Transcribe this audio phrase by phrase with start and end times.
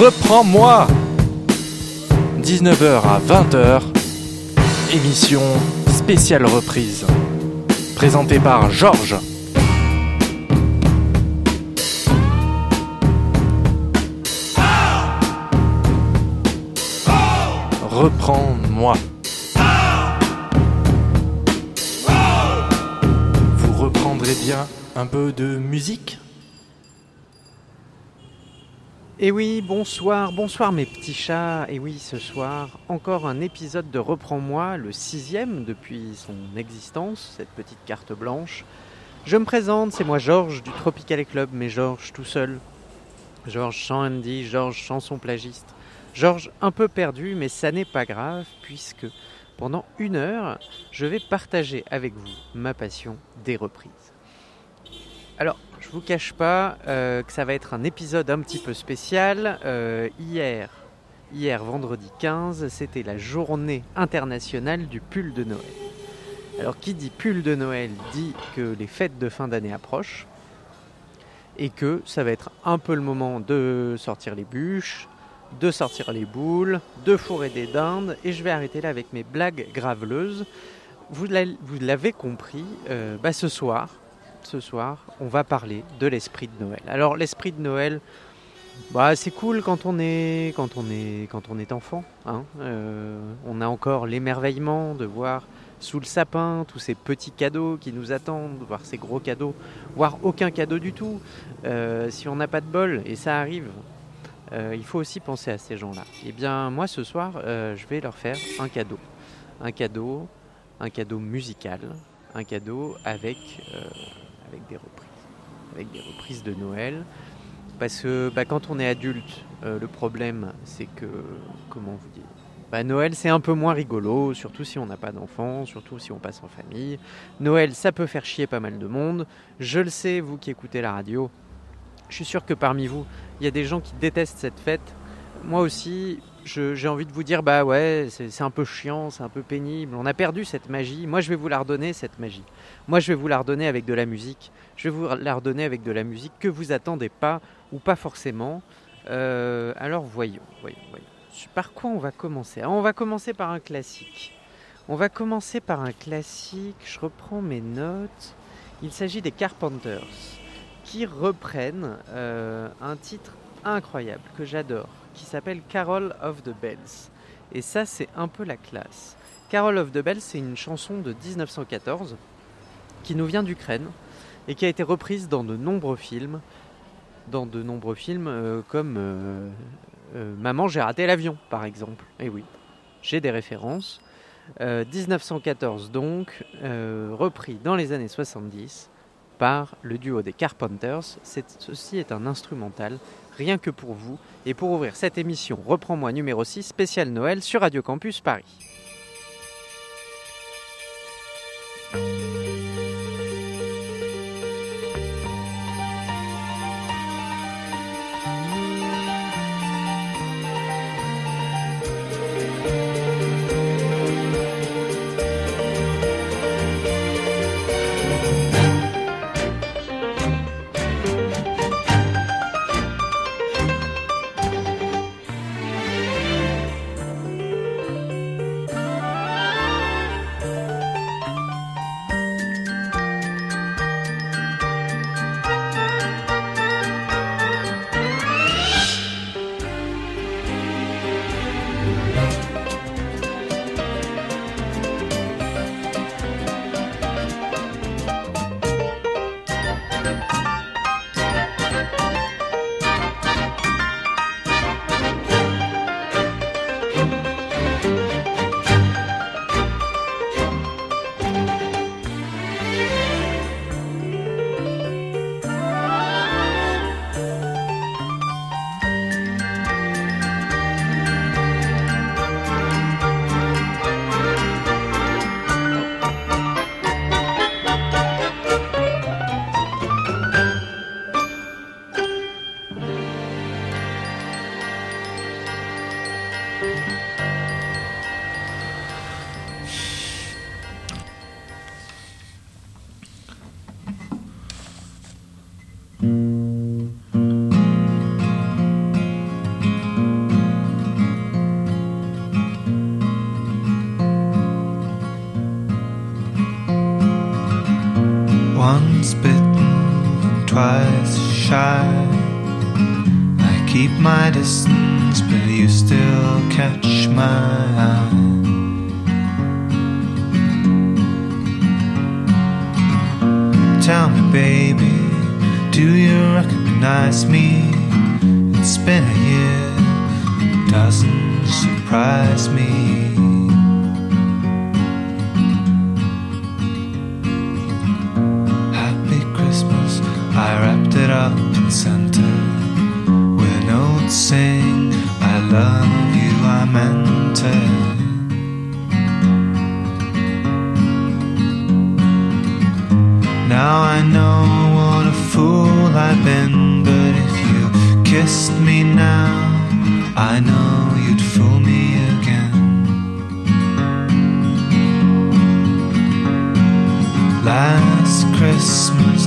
[0.00, 0.86] Reprends-moi
[2.42, 3.82] 19h à 20h,
[4.94, 5.42] émission
[5.88, 7.04] spéciale reprise.
[7.96, 9.18] Présentée par Georges.
[17.90, 18.94] Reprends-moi.
[23.58, 26.19] Vous reprendrez bien un peu de musique?
[29.22, 31.66] Et oui, bonsoir, bonsoir mes petits chats.
[31.68, 37.50] Et oui, ce soir, encore un épisode de Reprends-moi, le sixième depuis son existence, cette
[37.50, 38.64] petite carte blanche.
[39.26, 42.58] Je me présente, c'est moi Georges du Tropical Club, mais Georges tout seul.
[43.46, 45.68] Georges sans Andy, Georges chanson plagiste.
[46.14, 49.06] Georges un peu perdu, mais ça n'est pas grave, puisque
[49.58, 50.58] pendant une heure,
[50.92, 54.14] je vais partager avec vous ma passion des reprises.
[55.36, 58.74] Alors, je vous cache pas euh, que ça va être un épisode un petit peu
[58.74, 59.58] spécial.
[59.64, 60.68] Euh, hier,
[61.32, 65.60] hier, vendredi 15, c'était la journée internationale du pull de Noël.
[66.60, 70.26] Alors, qui dit pull de Noël dit que les fêtes de fin d'année approchent
[71.58, 75.08] et que ça va être un peu le moment de sortir les bûches,
[75.60, 79.24] de sortir les boules, de fourrer des dindes, et je vais arrêter là avec mes
[79.24, 80.44] blagues graveleuses.
[81.10, 81.26] Vous
[81.80, 83.88] l'avez compris, euh, bah, ce soir,
[84.50, 86.82] ce soir, on va parler de l'esprit de Noël.
[86.88, 88.00] Alors l'esprit de Noël,
[88.90, 92.02] bah, c'est cool quand on est, quand on est, quand on est enfant.
[92.26, 92.42] Hein.
[92.58, 95.46] Euh, on a encore l'émerveillement de voir
[95.78, 99.54] sous le sapin tous ces petits cadeaux qui nous attendent, voir ces gros cadeaux,
[99.94, 101.20] voire aucun cadeau du tout.
[101.64, 103.68] Euh, si on n'a pas de bol, et ça arrive,
[104.50, 106.02] euh, il faut aussi penser à ces gens-là.
[106.26, 108.98] Eh bien, moi ce soir, je vais leur faire un cadeau,
[109.60, 110.26] un cadeau,
[110.80, 111.80] un cadeau musical,
[112.34, 113.36] un cadeau avec
[114.50, 115.08] avec des reprises,
[115.74, 117.04] avec des reprises de Noël.
[117.78, 121.06] Parce que bah, quand on est adulte, euh, le problème c'est que,
[121.70, 122.24] comment vous dire,
[122.70, 126.12] bah, Noël c'est un peu moins rigolo, surtout si on n'a pas d'enfants, surtout si
[126.12, 126.98] on passe en famille.
[127.40, 129.26] Noël ça peut faire chier pas mal de monde.
[129.58, 131.30] Je le sais, vous qui écoutez la radio,
[132.10, 133.06] je suis sûr que parmi vous,
[133.40, 134.94] il y a des gens qui détestent cette fête.
[135.44, 139.28] Moi aussi, j'ai envie de vous dire, bah ouais, c'est un peu chiant, c'est un
[139.28, 141.06] peu pénible, on a perdu cette magie.
[141.06, 142.44] Moi, je vais vous la redonner, cette magie.
[142.88, 144.50] Moi, je vais vous la redonner avec de la musique.
[144.76, 147.40] Je vais vous la redonner avec de la musique que vous attendez pas
[147.72, 148.62] ou pas forcément.
[149.08, 151.04] Euh, alors, voyons, voyons, voyons.
[151.54, 152.64] Par quoi on va commencer?
[152.64, 154.34] On va commencer par un classique.
[154.88, 156.76] On va commencer par un classique.
[156.84, 158.34] Je reprends mes notes.
[158.82, 160.06] Il s'agit des Carpenters
[160.84, 164.88] qui reprennent euh, un titre incroyable que j'adore
[165.20, 167.10] qui s'appelle Carol of the Bells.
[167.52, 169.18] Et ça, c'est un peu la classe.
[169.50, 172.16] Carol of the Bells, c'est une chanson de 1914
[173.02, 173.86] qui nous vient d'Ukraine
[174.48, 176.40] et qui a été reprise dans de nombreux films,
[177.30, 179.48] dans de nombreux films euh, comme euh,
[180.16, 182.06] euh, Maman, j'ai raté l'avion, par exemple.
[182.18, 182.44] Et oui,
[183.02, 184.00] j'ai des références.
[184.58, 188.90] 1914 donc, repris dans les années 70
[189.38, 191.04] par le duo des Carpenters.
[191.22, 192.98] Ceci est un instrumental
[193.40, 197.62] rien que pour vous et pour ouvrir cette émission Reprends-moi numéro 6 spécial Noël sur
[197.62, 198.44] Radio Campus Paris.
[341.20, 342.22] Wrapped it up and sent it
[343.36, 347.96] with a note saying, I love you, I meant it.
[353.48, 354.44] Now I know
[354.76, 359.30] what a fool I've been, but if you kissed me now,
[360.16, 362.52] I know you'd fool me again.
[367.44, 369.26] Last Christmas,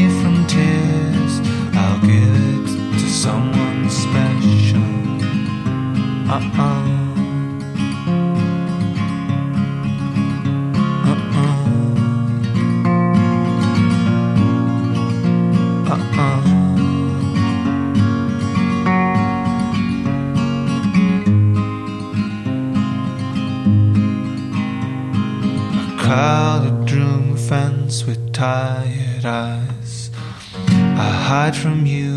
[25.99, 30.09] crowded room fence with tired eyes.
[30.69, 32.10] I hide from you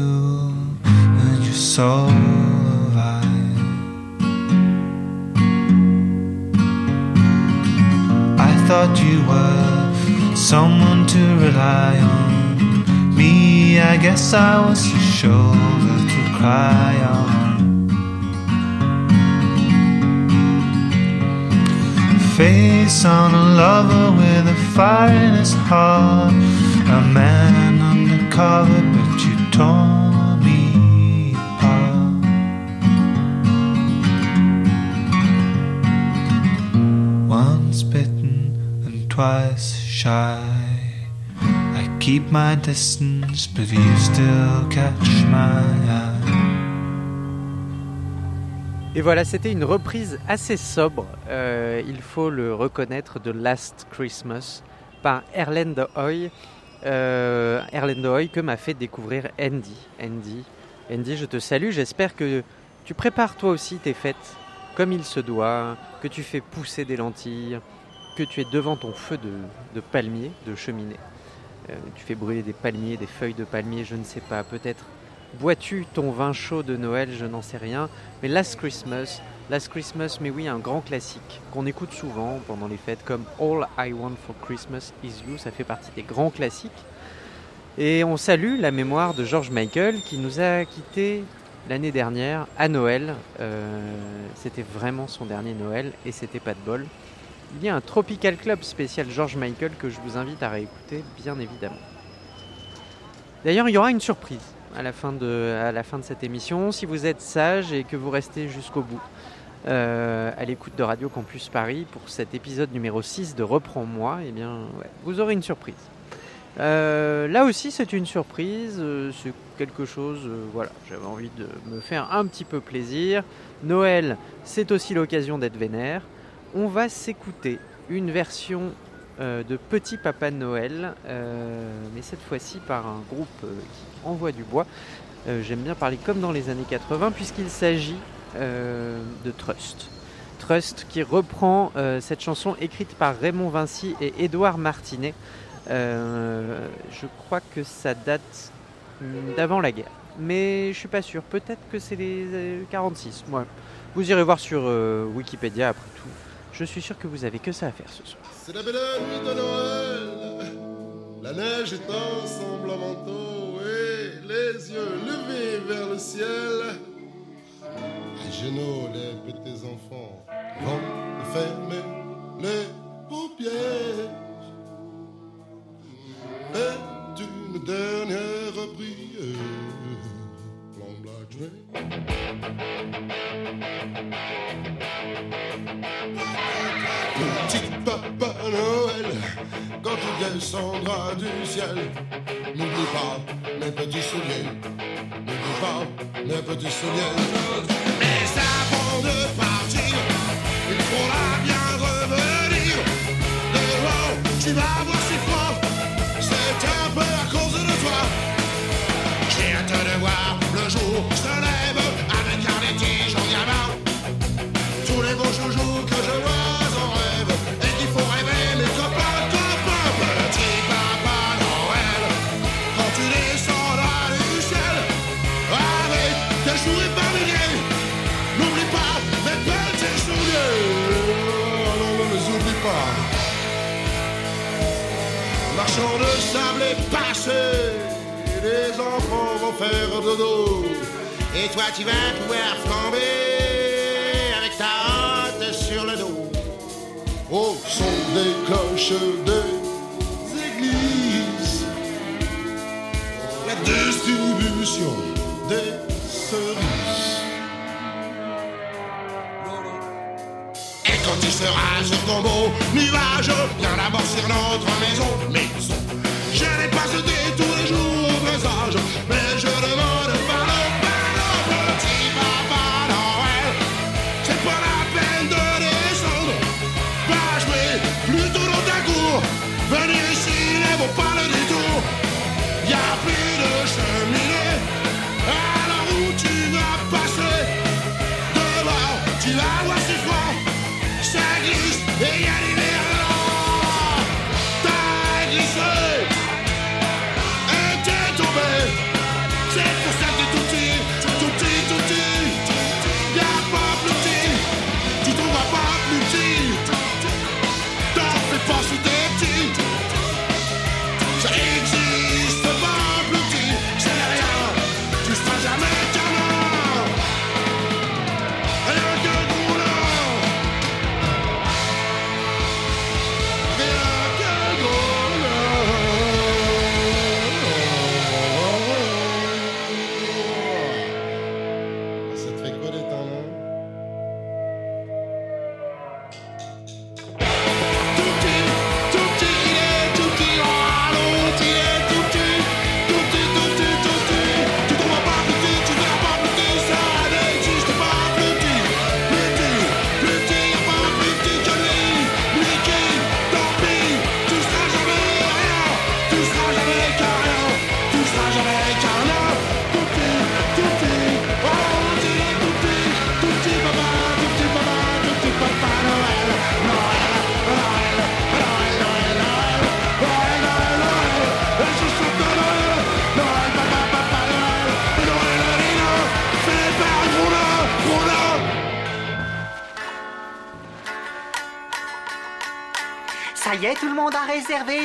[10.54, 13.16] someone to rely on.
[13.16, 17.56] Me, I guess I was a shoulder to cry on.
[22.36, 26.32] Face on a lover with a fire in his heart.
[26.98, 32.14] A man undercover, but you tore me apart.
[37.40, 38.36] Once bitten
[38.86, 39.73] and twice
[40.04, 40.38] shy.
[41.80, 46.10] I keep my distance, but you still catch my eye.
[48.96, 54.62] Et voilà, c'était une reprise assez sobre, euh, il faut le reconnaître, de Last Christmas
[55.02, 56.30] par Erlen de Hoy.
[56.84, 59.74] Euh, Hoy que m'a fait découvrir Andy.
[60.00, 60.44] Andy,
[60.92, 62.42] Andy, je te salue, j'espère que
[62.84, 64.36] tu prépares toi aussi tes fêtes
[64.76, 67.58] comme il se doit, que tu fais pousser des lentilles,
[68.16, 70.96] que tu es devant ton feu de, palmier, de cheminée.
[71.70, 74.84] Euh, tu fais brûler des palmiers, des feuilles de palmier, je ne sais pas, peut-être
[75.40, 77.88] bois-tu ton vin chaud de Noël, je n'en sais rien.
[78.22, 79.20] Mais Last Christmas,
[79.50, 83.66] Last Christmas, mais oui, un grand classique qu'on écoute souvent pendant les fêtes, comme All
[83.78, 86.70] I Want for Christmas Is You, ça fait partie des grands classiques.
[87.76, 91.24] Et on salue la mémoire de George Michael qui nous a quittés
[91.68, 93.14] l'année dernière à Noël.
[93.40, 93.96] Euh,
[94.36, 96.86] c'était vraiment son dernier Noël et c'était pas de bol.
[97.56, 101.04] Il y a un Tropical Club spécial George Michael que je vous invite à réécouter,
[101.22, 101.78] bien évidemment.
[103.44, 104.40] D'ailleurs, il y aura une surprise
[104.76, 105.54] à la fin de,
[106.02, 106.72] cette émission.
[106.72, 109.00] Si vous êtes sage et que vous restez jusqu'au bout
[109.68, 114.32] euh, à l'écoute de Radio Campus Paris pour cet épisode numéro 6 de Reprends-moi, eh
[114.32, 114.62] bien,
[115.04, 115.74] vous aurez une surprise.
[116.58, 118.78] Euh, là aussi, c'est une surprise.
[118.80, 120.28] euh, c'est quelque chose.
[120.52, 123.22] voilà, j'avais envie de me faire un petit peu plaisir.
[123.62, 126.02] Noël, c'est aussi l'occasion d'être vénère.
[126.56, 127.58] On va s'écouter
[127.90, 128.70] une version
[129.18, 134.30] euh, de Petit Papa Noël, euh, mais cette fois-ci par un groupe euh, qui envoie
[134.30, 134.66] du bois.
[135.42, 137.96] J'aime bien parler comme dans les années 80 puisqu'il s'agit
[138.36, 139.88] de Trust.
[140.38, 145.14] Trust qui reprend cette chanson écrite par Raymond Vinci et Édouard Martinet.
[145.66, 148.52] Je crois que ça date
[149.00, 151.22] hum, d'avant la guerre, mais je suis pas sûr.
[151.22, 153.24] Peut-être que c'est les euh, 46.
[153.28, 153.46] Moi,
[153.94, 154.64] vous irez voir sur
[155.14, 156.33] Wikipédia après tout.
[156.56, 158.22] Je suis sûr que vous avez que ça à faire ce soir.
[158.32, 160.52] C'est la belle nuit de Noël,
[161.20, 166.78] la neige étend son blanc manteau et les yeux levés vers le ciel.
[167.64, 170.24] À genoux, les petits enfants
[170.62, 170.80] vont
[171.32, 171.82] fermer
[172.40, 172.66] les
[173.08, 174.12] paupières.
[176.54, 178.23] Et d'une dernière
[181.34, 181.50] Petit
[187.84, 189.08] papa Noël,
[189.82, 191.76] quand tu descendras du ciel,
[192.54, 193.18] n'oublie pas
[193.60, 194.46] mes petits souliers,
[195.26, 195.80] n'oublie pas
[196.24, 197.16] mes petits souliers.
[197.98, 199.94] Mais avant de partir,
[200.70, 202.74] il faudra bien revenir.
[203.54, 205.52] Dehors, tu vas voir si froid,
[206.20, 207.43] c'est un peu à cause
[237.28, 240.64] et les enfants vont faire dodo.
[241.34, 246.30] Et toi tu vas pouvoir flamber avec ta hâte sur le dos.
[247.30, 248.92] Au son des cloches
[249.24, 251.64] des églises,
[253.46, 254.94] la distribution
[255.48, 255.72] des
[256.08, 257.20] cerises.
[260.86, 263.83] Et quand tu seras sur ton beau nuage, viens d'abord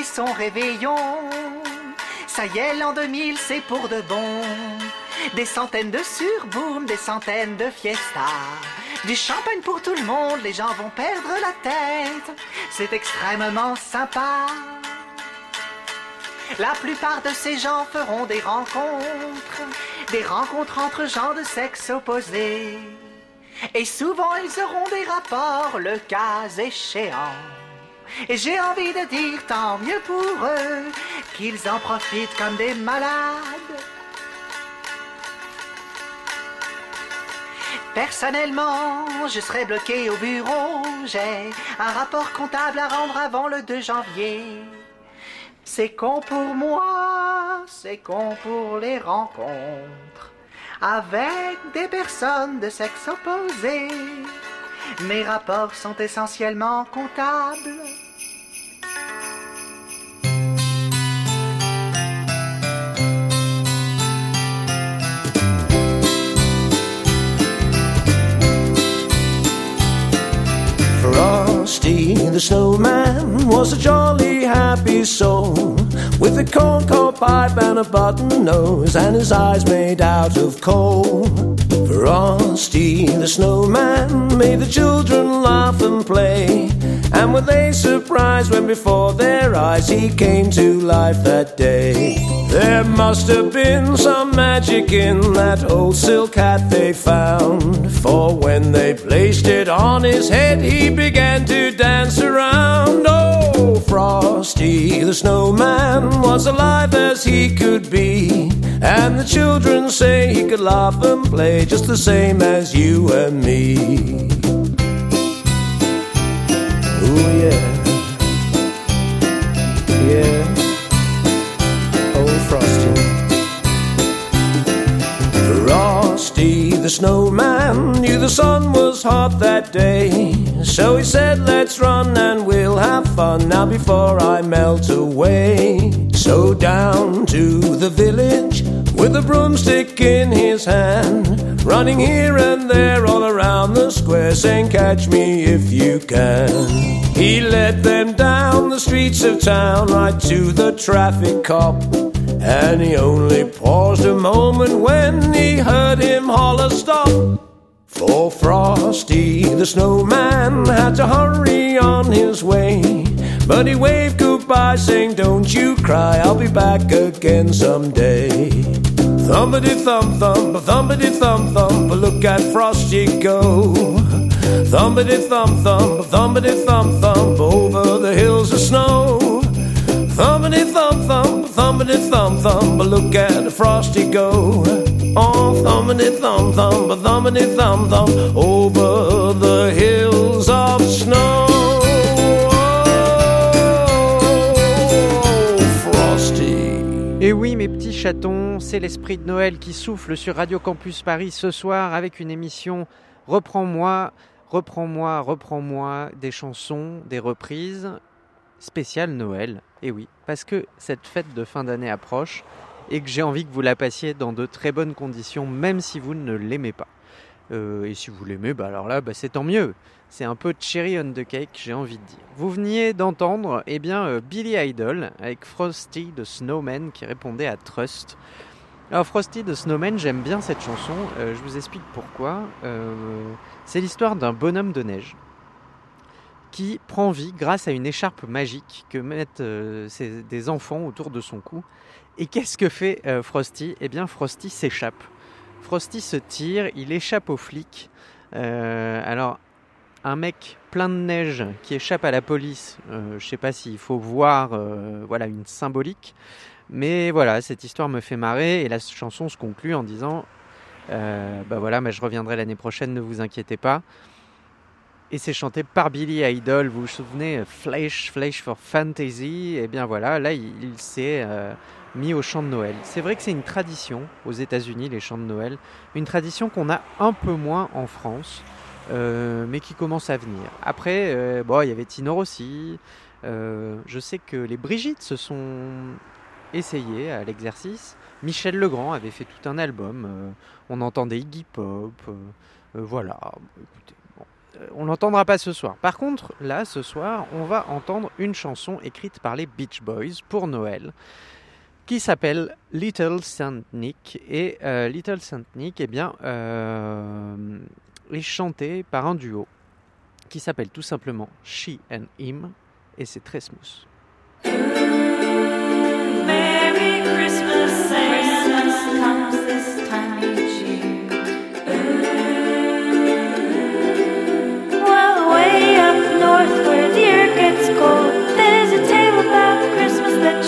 [0.04, 0.96] son réveillon.
[2.28, 4.42] Ça y est, l'an 2000, c'est pour de bon.
[5.34, 8.20] Des centaines de surboom, des centaines de fiestas.
[9.06, 12.38] Du champagne pour tout le monde, les gens vont perdre la tête.
[12.72, 14.46] C'est extrêmement sympa.
[16.60, 19.62] La plupart de ces gens feront des rencontres,
[20.12, 22.78] des rencontres entre gens de sexe opposé.
[23.74, 27.59] Et souvent ils auront des rapports, le cas échéant.
[28.28, 30.92] Et j'ai envie de dire tant mieux pour eux,
[31.36, 33.80] qu'ils en profitent comme des malades.
[37.94, 40.84] Personnellement, je serai bloqué au bureau.
[41.06, 41.50] J'ai
[41.80, 44.44] un rapport comptable à rendre avant le 2 janvier.
[45.64, 50.32] C'est con pour moi, c'est con pour les rencontres
[50.82, 53.90] avec des personnes de sexe opposé.
[55.04, 58.09] Mes rapports sont essentiellement comptables.
[71.02, 75.54] Frosty the snowman was a jolly happy soul
[76.20, 81.26] with a corncob pipe and a button nose and his eyes made out of coal.
[81.88, 86.70] Frosty the snowman made the children laugh and play,
[87.14, 92.39] and were they surprised when before their eyes he came to life that day?
[92.50, 97.92] There must have been some magic in that old silk hat they found.
[97.92, 103.06] For when they placed it on his head, he began to dance around.
[103.08, 108.50] Oh, Frosty the snowman was alive as he could be.
[108.82, 113.44] And the children say he could laugh and play just the same as you and
[113.44, 114.30] me.
[117.02, 117.79] Oh, yeah.
[126.90, 130.34] The snowman knew the sun was hot that day.
[130.64, 136.10] So he said, Let's run and we'll have fun now before I melt away.
[136.14, 138.64] So down to the village
[138.96, 144.70] with a broomstick in his hand, running here and there all around the square, saying,
[144.70, 146.50] Catch me if you can.
[147.14, 152.09] He led them down the streets of town right to the traffic cop.
[152.42, 157.10] And he only paused a moment when he heard him holler stop.
[157.88, 163.04] For Frosty the snowman had to hurry on his way.
[163.48, 168.30] But he waved goodbye, saying, Don't you cry, I'll be back again someday.
[169.30, 173.74] Thumpity thump thump, thumpity thump thump, look at Frosty go.
[174.72, 179.39] Thumpity thump thump, thumpity thump thump, over the hills of snow.
[180.20, 184.66] Thumpity thump thump, thumpity thump thump, look at Frosty go.
[185.16, 185.56] Oh,
[188.36, 191.46] over the hills of snow.
[191.48, 191.80] Oh.
[197.22, 201.32] Et oui, mes petits chatons, c'est l'esprit de Noël qui souffle sur Radio Campus Paris
[201.32, 202.88] ce soir avec une émission
[203.28, 204.12] Reprends-moi,
[204.50, 207.90] reprends-moi, reprends-moi, des chansons, des reprises
[208.60, 209.62] spéciales Noël.
[209.82, 212.44] Et oui, parce que cette fête de fin d'année approche
[212.90, 216.00] et que j'ai envie que vous la passiez dans de très bonnes conditions, même si
[216.00, 216.88] vous ne l'aimez pas.
[217.52, 219.74] Euh, et si vous l'aimez, bah alors là, bah c'est tant mieux.
[220.10, 222.20] C'est un peu cherry on the cake, j'ai envie de dire.
[222.36, 227.58] Vous veniez d'entendre eh bien, euh, Billy Idol avec Frosty the Snowman qui répondait à
[227.58, 228.18] Trust.
[228.92, 232.42] Alors Frosty the Snowman, j'aime bien cette chanson, euh, je vous explique pourquoi.
[233.66, 235.16] C'est l'histoire d'un bonhomme de neige
[236.52, 239.88] qui prend vie grâce à une écharpe magique que mettent euh,
[240.30, 241.64] des enfants autour de son cou.
[242.18, 243.76] Et qu'est-ce que fait euh, Frosty?
[243.82, 245.04] Eh bien Frosty s'échappe.
[245.62, 247.90] Frosty se tire, il échappe aux flics.
[248.36, 249.40] Euh, alors
[250.04, 252.78] un mec plein de neige qui échappe à la police,
[253.18, 254.58] je sais pas s'il faut voir
[255.08, 256.16] voilà une symbolique,
[256.70, 260.24] mais voilà cette histoire me fait marrer et la chanson se conclut en disant
[260.88, 263.82] bah voilà, mais je reviendrai l'année prochaine, ne vous inquiétez pas.
[265.12, 269.88] Et c'est chanté par Billy Idol, vous vous souvenez, Flash, Flash for Fantasy, et bien
[269.88, 271.52] voilà, là il, s'est euh,
[271.96, 272.76] mis au chant de Noël.
[272.84, 275.58] C'est vrai que c'est une tradition aux États-Unis, les chants de Noël,
[275.96, 278.44] une tradition qu'on a un peu moins en France,
[278.92, 280.44] euh, mais qui commence à venir.
[280.62, 282.78] Après, euh, il y avait Tino Rossi,
[283.24, 285.96] euh, je sais que les Brigitte se sont
[286.54, 287.98] essayées à l'exercice.
[288.24, 290.32] Michel Legrand avait fait tout un album, euh,
[290.70, 292.14] on entendait Iggy Pop, euh,
[292.76, 293.18] euh, voilà,
[293.58, 293.94] écoutez.
[293.94, 293.99] Euh,
[294.76, 295.76] On l'entendra pas ce soir.
[295.78, 300.22] Par contre, là, ce soir, on va entendre une chanson écrite par les Beach Boys
[300.28, 300.94] pour Noël,
[301.86, 304.22] qui s'appelle Little Saint Nick.
[304.30, 307.60] Et euh, Little Saint Nick, eh bien, euh,
[308.12, 309.48] est chantée par un duo
[310.30, 312.52] qui s'appelle tout simplement She and Him,
[312.98, 313.88] et c'est très smooth.
[316.26, 317.59] Merry Christmas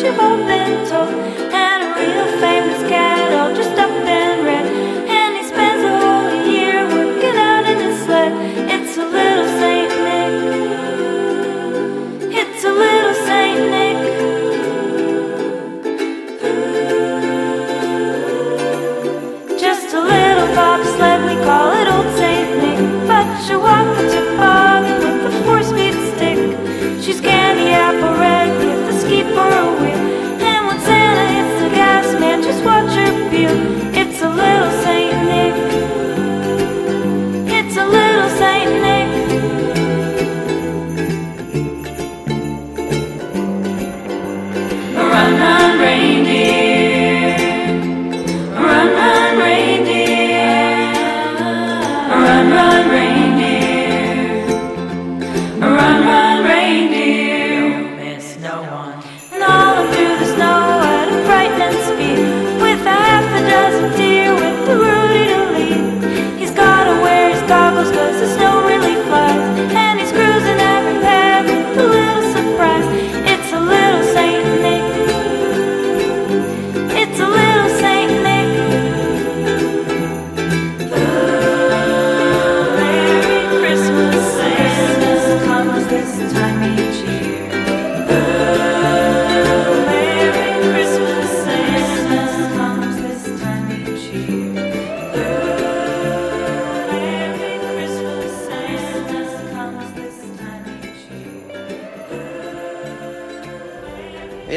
[0.02, 1.10] such a momentum
[1.54, 3.56] and a real famous cat.
[3.56, 3.81] Just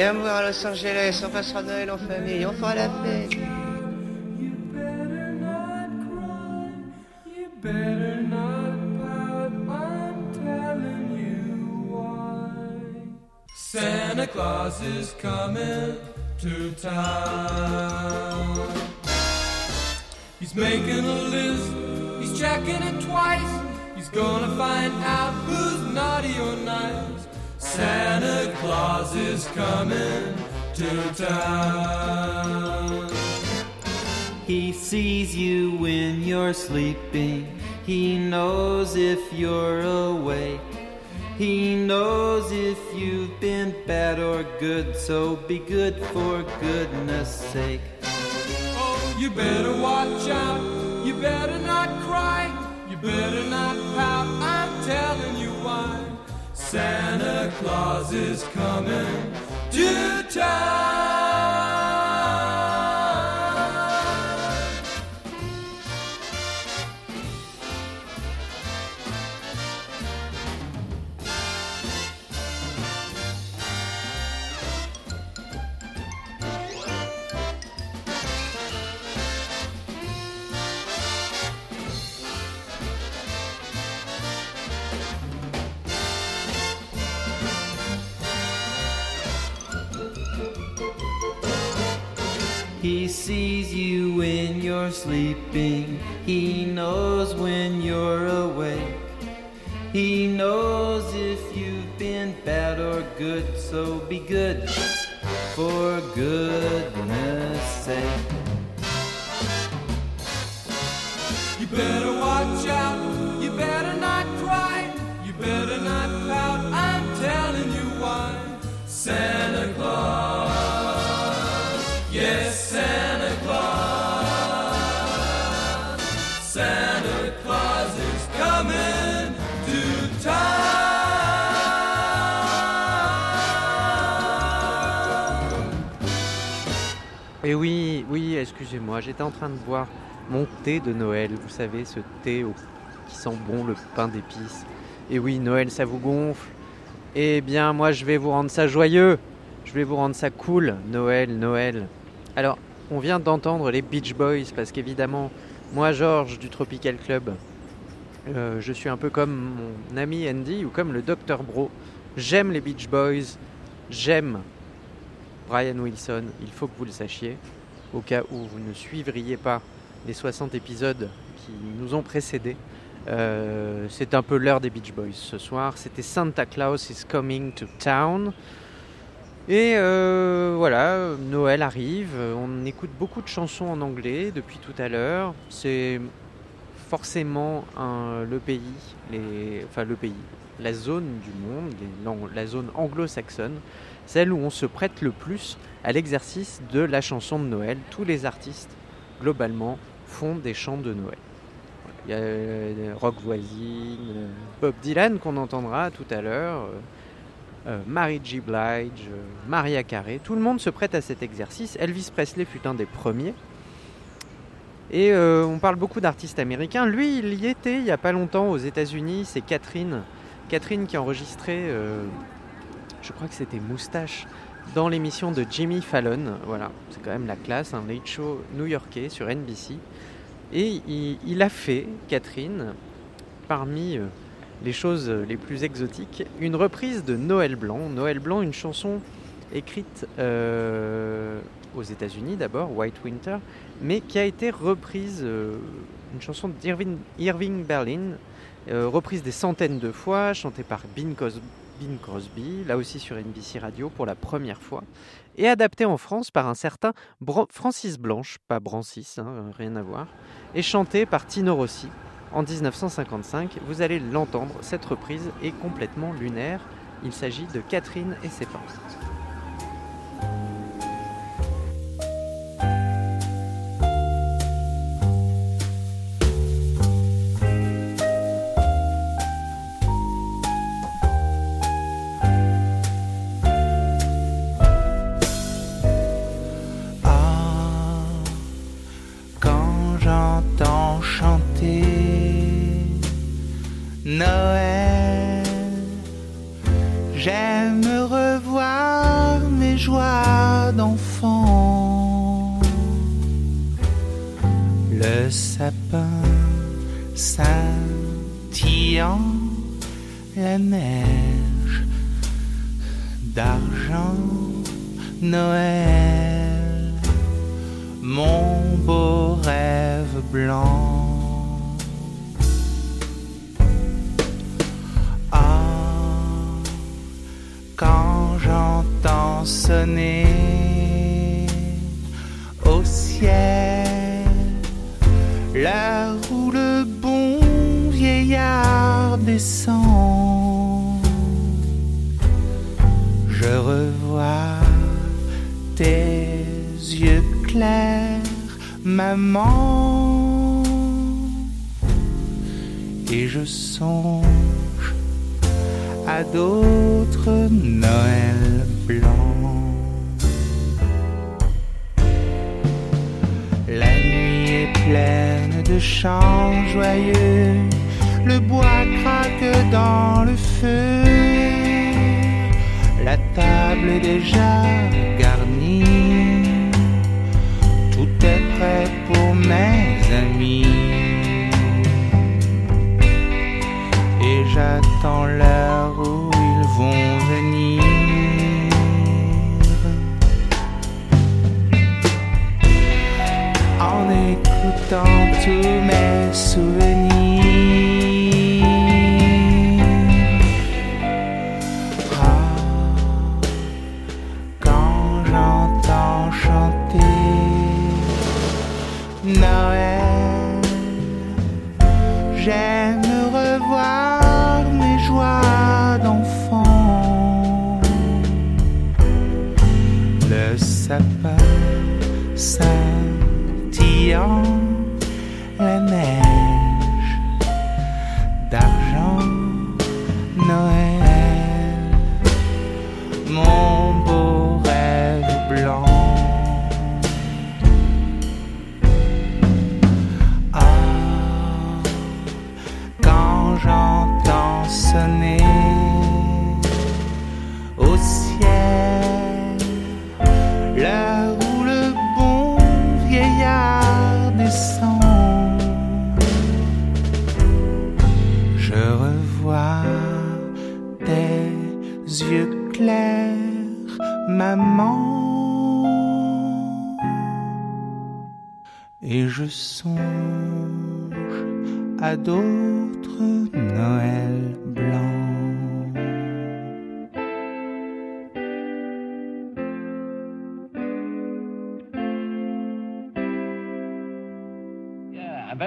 [0.05, 3.31] Viens me voir à Los Angeles, on passera Noël en famille, on fera la fête.
[13.55, 15.97] Santa Claus is coming
[16.38, 18.59] to town.
[20.38, 21.73] He's making a list,
[22.21, 23.40] he's checking it twice.
[23.97, 27.13] He's gonna find out who's naughty or nice.
[27.75, 30.35] Santa Claus is coming
[30.75, 33.11] to town.
[34.47, 37.49] He sees you when you're sleeping.
[37.85, 40.61] He knows if you're awake.
[41.37, 47.81] He knows if you've been bad or good, so be good for goodness sake.
[48.77, 50.63] Oh, you better watch out,
[51.05, 52.47] you better not cry,
[52.89, 55.44] you better not pout, I'm telling you.
[56.75, 59.33] Santa Claus is coming
[59.71, 61.24] to town.
[93.14, 96.00] Sees you when you're sleeping.
[96.27, 98.96] He knows when you're awake.
[99.92, 104.68] He knows if you've been bad or good, so be good
[105.55, 108.34] for goodness sake.
[138.45, 139.89] Excusez-moi, j'étais en train de boire
[140.31, 141.31] mon thé de Noël.
[141.31, 142.45] Vous savez, ce thé
[143.09, 144.67] qui sent bon le pain d'épices.
[145.11, 146.49] Et oui, Noël, ça vous gonfle.
[147.15, 149.19] Eh bien, moi, je vais vous rendre ça joyeux.
[149.65, 150.75] Je vais vous rendre ça cool.
[150.91, 151.87] Noël, Noël.
[152.37, 152.59] Alors,
[152.91, 155.31] on vient d'entendre les Beach Boys parce qu'évidemment,
[155.73, 157.35] moi, Georges du Tropical Club,
[158.29, 159.57] euh, je suis un peu comme
[159.91, 161.71] mon ami Andy ou comme le Dr Bro.
[162.19, 163.39] J'aime les Beach Boys.
[163.89, 164.41] J'aime
[165.49, 166.25] Brian Wilson.
[166.43, 167.39] Il faut que vous le sachiez
[167.95, 169.63] au cas où vous ne suivriez pas
[170.07, 172.57] les 60 épisodes qui nous ont précédés.
[173.09, 175.77] Euh, c'est un peu l'heure des Beach Boys ce soir.
[175.77, 178.33] C'était Santa Claus is Coming to Town.
[179.49, 182.13] Et euh, voilà, Noël arrive.
[182.37, 185.35] On écoute beaucoup de chansons en anglais depuis tout à l'heure.
[185.51, 186.01] C'est
[186.89, 188.61] forcément le pays,
[189.69, 190.13] enfin le pays,
[190.61, 191.75] la zone du monde,
[192.35, 193.59] la zone anglo-saxonne,
[194.07, 197.79] celle où on se prête le plus à l'exercice de la chanson de Noël.
[197.90, 198.70] Tous les artistes,
[199.20, 201.18] globalement, font des chants de Noël.
[202.07, 204.27] Il y a euh, Rock Voisine, euh,
[204.61, 208.40] Bob Dylan qu'on entendra tout à l'heure, euh, euh, Mary G.
[208.40, 209.09] Blige,
[209.49, 210.20] Maria Carey.
[210.23, 211.77] Tout le monde se prête à cet exercice.
[211.81, 213.35] Elvis Presley fut un des premiers.
[214.90, 216.87] Et on parle beaucoup d'artistes américains.
[216.87, 219.25] Lui, il y était il n'y a pas longtemps aux États-Unis.
[219.25, 220.03] C'est Catherine.
[220.51, 221.68] Catherine qui a enregistré,
[223.03, 224.27] je crois que c'était Moustache,
[224.74, 226.35] dans l'émission de Jimmy Fallon.
[226.46, 229.74] Voilà, c'est quand même la classe, un late show new-yorkais sur NBC.
[230.53, 230.81] Et
[231.27, 232.74] il, a fait, Catherine,
[233.48, 234.07] parmi euh,
[234.64, 237.88] les choses les plus exotiques, une reprise de Noël Blanc.
[237.88, 239.00] Noël Blanc, une chanson
[239.53, 241.40] écrite euh,
[241.77, 243.38] aux États-Unis d'abord, White Winter,
[243.83, 245.57] mais qui a été reprise, euh,
[246.14, 248.12] une chanson d'Irving Irving Berlin,
[248.70, 251.38] reprise des centaines de fois, chantée par Bing, Cos-
[251.79, 254.83] Bing Crosby, là aussi sur NBC Radio pour la première fois,
[255.37, 256.93] et adaptée en France par un certain
[257.51, 260.07] Francis Blanche, pas Brancis, hein, rien à voir,
[260.55, 261.89] et chantée par Tino Rossi
[262.33, 263.59] en 1955.
[263.67, 266.61] Vous allez l'entendre, cette reprise est complètement lunaire.
[267.05, 268.65] Il s'agit de Catherine et ses parents.
[332.66, 333.85] Au ciel.
[335.55, 337.38] L'heure où le bon
[337.90, 341.01] vieillard descend,
[343.29, 344.61] je revois
[345.77, 346.44] tes
[346.81, 348.20] yeux clairs,
[348.85, 350.62] maman,
[353.12, 354.94] et je songe
[356.07, 359.24] à d'autres Noël blancs.
[364.95, 367.57] Pleine de chants joyeux,
[368.25, 371.03] le bois craque dans le feu,
[373.05, 374.53] la table est déjà
[375.19, 376.45] garnie,
[377.91, 380.67] tout est prêt pour mes amis.
[384.29, 387.54] Et j'attends l'heure où ils vont venir.
[394.85, 395.05] Écoutant
[395.42, 397.04] tous mes souvenirs.
[444.68, 445.38] Sonner
[447.77, 449.57] au ciel
[450.77, 452.57] l'heure où le bon
[453.09, 455.00] vieillard descend,
[458.57, 459.83] je revois
[461.05, 461.53] tes
[462.31, 463.98] yeux clairs,
[464.29, 465.14] maman.
[469.07, 469.98] Et je songe
[472.00, 472.74] à d'autres
[473.53, 474.34] Noël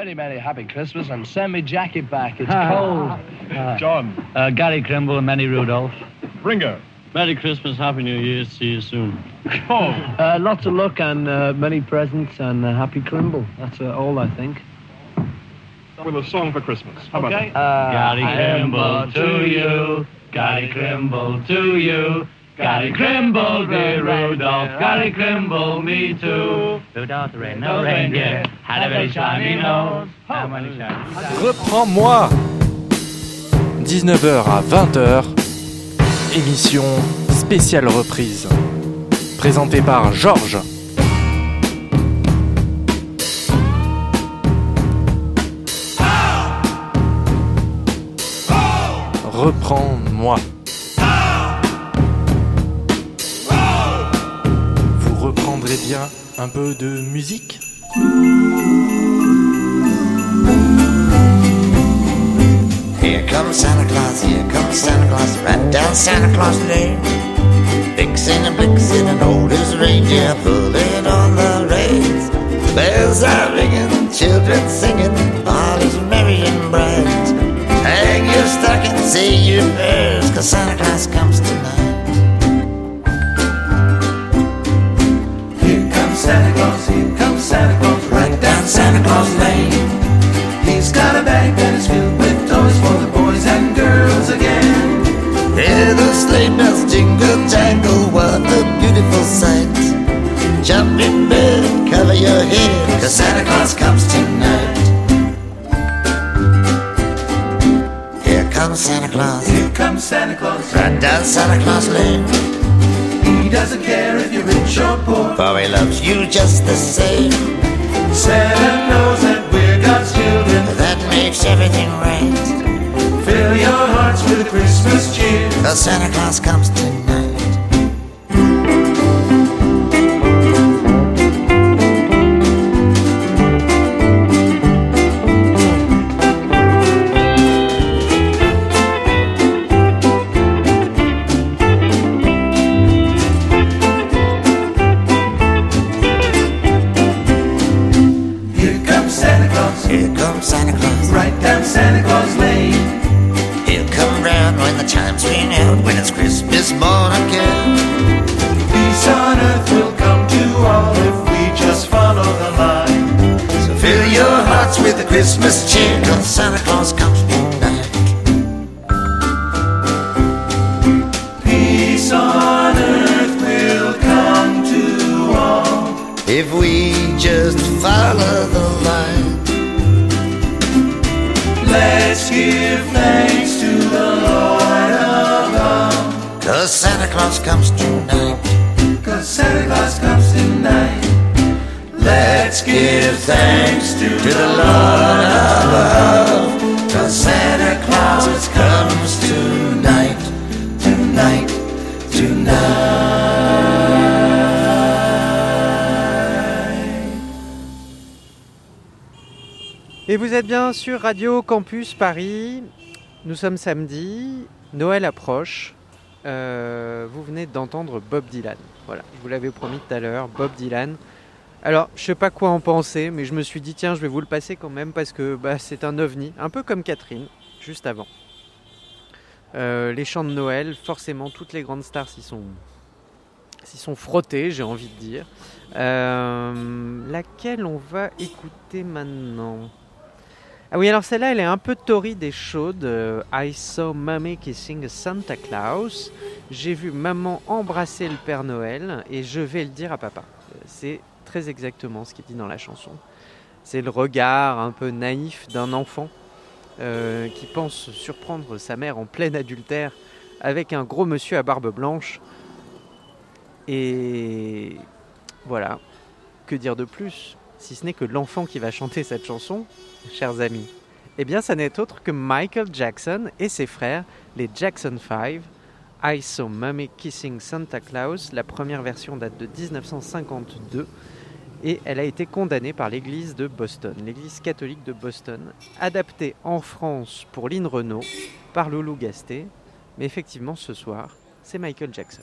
[0.08, 2.40] Yeah, a very, very happy Christmas and send me jacket back.
[2.40, 3.20] It's Ah.
[3.50, 3.80] cold.
[3.80, 4.14] John.
[4.36, 5.92] Uh, Gary Krimble and Manny Rudolph.
[6.44, 6.80] Ringo.
[7.14, 8.46] Merry Christmas, Happy New Year.
[8.46, 9.18] See you soon.
[9.68, 9.94] Paul.
[10.20, 13.46] Uh, lots of luck and uh, many presents and uh, happy Krimble.
[13.58, 14.62] That's uh, all, I think.
[16.06, 16.96] With a song for Christmas.
[17.12, 17.50] How about Okay.
[17.54, 17.92] that?
[17.92, 20.08] Gary Krimble to you.
[20.32, 22.28] Gary Krimble to you.
[22.58, 24.80] Gary Krimble, dear Rudolph.
[24.80, 26.82] Gary Krimble, me too.
[26.96, 30.08] Rudolph the red-nosed reindeer had a very shiny nose.
[30.28, 32.30] How many shiny Reprends-moi
[33.84, 35.24] 19h à 20h,
[36.36, 36.84] émission
[37.30, 38.50] spéciale reprise.
[39.38, 40.58] Présentée par Georges.
[49.32, 50.38] Reprends-moi.
[55.88, 57.60] Bien un peu de musique
[63.02, 67.00] Here comes Santa Claus, here comes Santa Claus, right down Santa Claus Lane.
[67.96, 72.30] Fixing and blixing and old as reindeer, pulling on the reins.
[72.76, 75.16] Bells are ringing, children singing,
[75.48, 77.08] all is merry and bright.
[77.88, 81.97] Hang your stocking, say your prayers, cause Santa Claus comes tonight.
[87.58, 89.72] Santa Claus, right down Santa Claus Lane.
[90.64, 95.02] He's got a bag that is filled with toys for the boys and girls again.
[95.58, 99.74] Hear the sleigh bells jingle jangle, what a beautiful sight.
[100.64, 104.78] Jump in bed, cover your head, cause Santa Claus comes tonight.
[108.22, 112.57] Here comes Santa Claus, here comes Santa Claus, right down Santa Claus Lane.
[113.48, 117.32] He doesn't care if you're rich or poor, for he loves you just the same.
[118.12, 123.24] Santa knows that we're God's children, that makes everything right.
[123.24, 125.50] Fill your hearts with Christmas cheer.
[125.64, 126.97] Cause Santa Claus comes tonight.
[187.18, 188.38] Claus comes tonight.
[189.04, 191.02] Cause Santa Claus comes tonight.
[191.98, 195.26] Let's give thanks to, To the Lord
[195.66, 196.62] above.
[196.94, 200.20] Cause Santa Claus comes tonight.
[200.80, 201.50] tonight,
[202.12, 202.78] tonight.
[210.08, 212.62] Et vous êtes bien sur Radio Campus Paris.
[213.26, 215.77] Nous sommes samedi, Noël approche.
[216.28, 218.58] Euh, vous venez d'entendre Bob Dylan.
[218.86, 220.98] Voilà, je vous l'avais promis tout à l'heure, Bob Dylan.
[221.64, 224.08] Alors, je sais pas quoi en penser, mais je me suis dit tiens, je vais
[224.10, 227.28] vous le passer quand même parce que bah, c'est un ovni, un peu comme Catherine,
[227.62, 228.08] juste avant.
[229.56, 232.44] Euh, les chants de Noël, forcément, toutes les grandes stars s'y sont,
[233.64, 235.26] sont frottées, j'ai envie de dire.
[235.76, 239.70] Euh, laquelle on va écouter maintenant?
[240.70, 242.84] Ah oui, alors celle-là, elle est un peu torride et chaude.
[242.84, 246.12] Euh, I saw mommy kissing Santa Claus.
[246.52, 250.24] J'ai vu maman embrasser le Père Noël et je vais le dire à papa.
[250.26, 252.92] Euh, C'est très exactement ce qui est dit dans la chanson.
[253.64, 256.10] C'est le regard un peu naïf d'un enfant
[256.82, 259.94] euh, qui pense surprendre sa mère en plein adultère
[260.42, 262.20] avec un gros monsieur à barbe blanche.
[263.70, 264.76] Et
[265.46, 265.80] voilà,
[266.46, 269.66] que dire de plus Si ce n'est que l'enfant qui va chanter cette chanson,
[270.12, 270.68] chers amis,
[271.18, 274.04] eh bien ça n'est autre que Michael Jackson et ses frères,
[274.36, 275.42] les Jackson 5.
[276.04, 280.88] I Saw Mommy Kissing Santa Claus, la première version date de 1952
[281.64, 285.42] et elle a été condamnée par l'église de Boston, l'église catholique de Boston,
[285.80, 288.04] adaptée en France pour Lynn Renault
[288.54, 289.48] par Loulou Gasté.
[289.98, 292.22] Mais effectivement, ce soir, c'est Michael Jackson.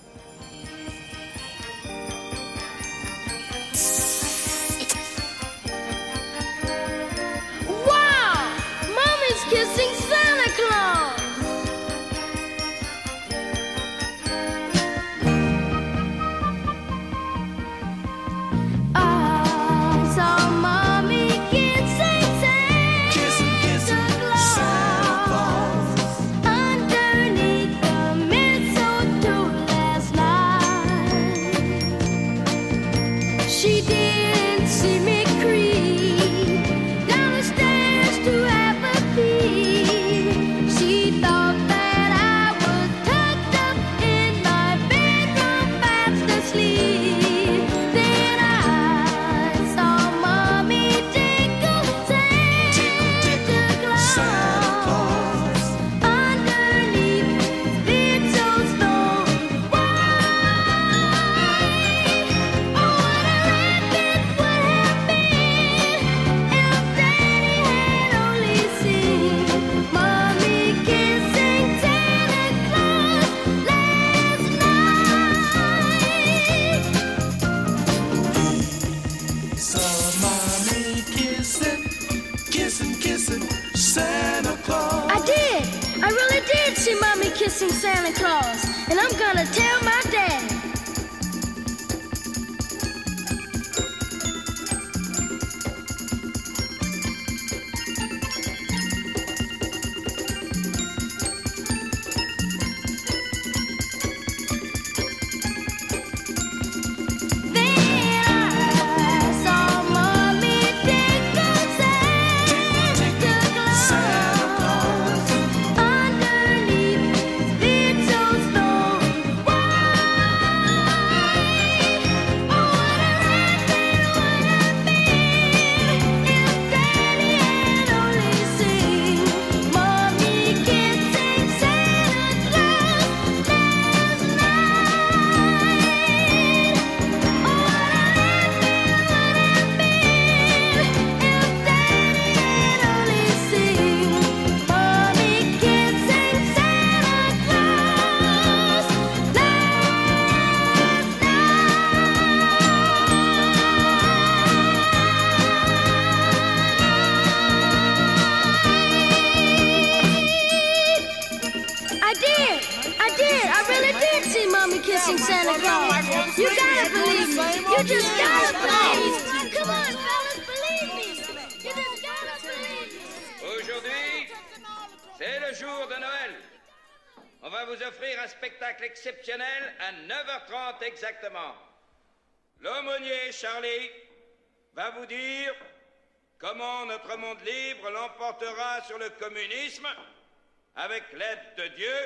[190.76, 191.96] Avec l'aide de Dieu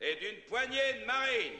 [0.00, 1.58] et d'une poignée de marines.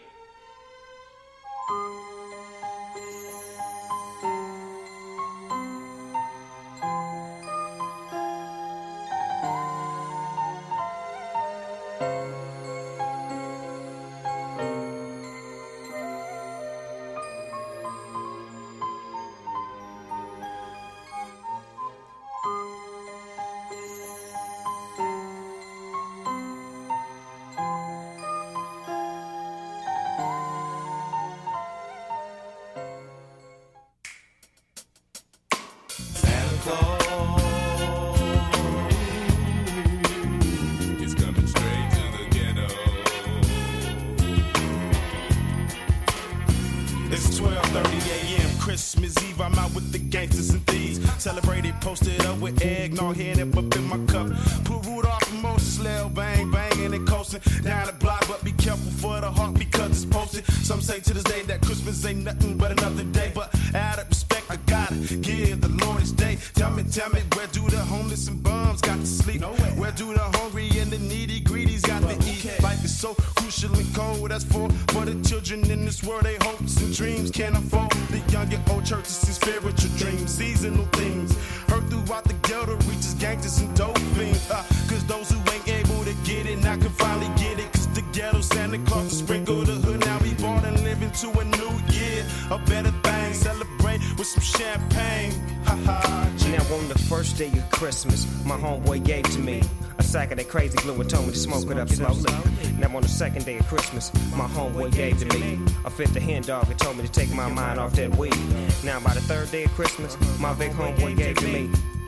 [49.03, 49.41] Christmas Eve.
[49.41, 51.01] I'm out with the gangsters and thieves.
[51.21, 54.29] Celebrated, posted up with eggnog, hand up up in my cup.
[54.65, 58.25] Put Rudolph and Moses, Lil bang banging and coasting down the block.
[58.29, 60.47] But be careful for the heart because it's posted.
[60.47, 63.33] Some say to this day that Christmas ain't nothing but another day.
[63.35, 64.22] But of respect,
[64.53, 66.37] I gotta give the Lord his day.
[66.53, 69.41] Tell me, tell me, where do the homeless and bums got to sleep?
[69.41, 72.45] Where do the hungry and the needy greedies got to eat?
[72.63, 74.31] Life is so crucial and cold.
[74.31, 76.25] That's for for the children in this world.
[76.25, 77.93] They hopes and dreams can't afford.
[78.13, 81.33] The young and old churches and spiritual dreams, seasonal things.
[81.71, 84.51] Heard throughout the ghetto reaches gangsters and dope fiends.
[84.51, 85.82] Uh, Cause those who ain't able
[86.13, 87.73] to get it now can finally get it.
[87.73, 90.01] Cause the ghetto Santa Claus will sprinkle the hood.
[90.01, 92.25] Now we born and living to a new year.
[92.51, 93.35] A better thing.
[93.35, 95.33] Celebrate with some champagne.
[95.65, 96.29] Ha ha.
[96.51, 99.63] Now on the first day of Christmas, my homeboy gave to me
[99.99, 102.33] a sack of that crazy glue and told me to smoke it up slowly.
[102.79, 106.23] Now on the second day of Christmas, my homeboy gave to me a fifth of
[106.23, 108.37] hen dog and told me to take my mind off that weed.
[108.85, 111.71] Now by the third day of Christmas, my big homeboy gave to me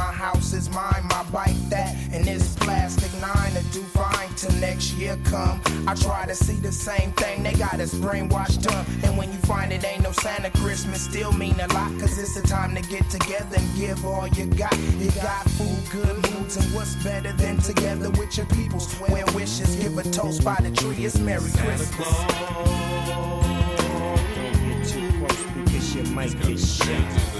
[0.00, 1.04] house is mine.
[1.08, 5.60] My bike that and this plastic nine to do fine till next year come.
[5.86, 8.86] I try to see the same thing, they got us brainwashed up.
[9.04, 11.90] And when you find it ain't no Santa Christmas, still mean a lot.
[12.00, 14.76] Cause it's the time to get together and give all you got.
[14.98, 18.92] You got food, good moods, and what's better than together with your peoples?
[18.94, 21.90] Where wishes, give a toast by the tree, it's Merry Christmas.
[24.64, 27.39] Get too close because you might get shot.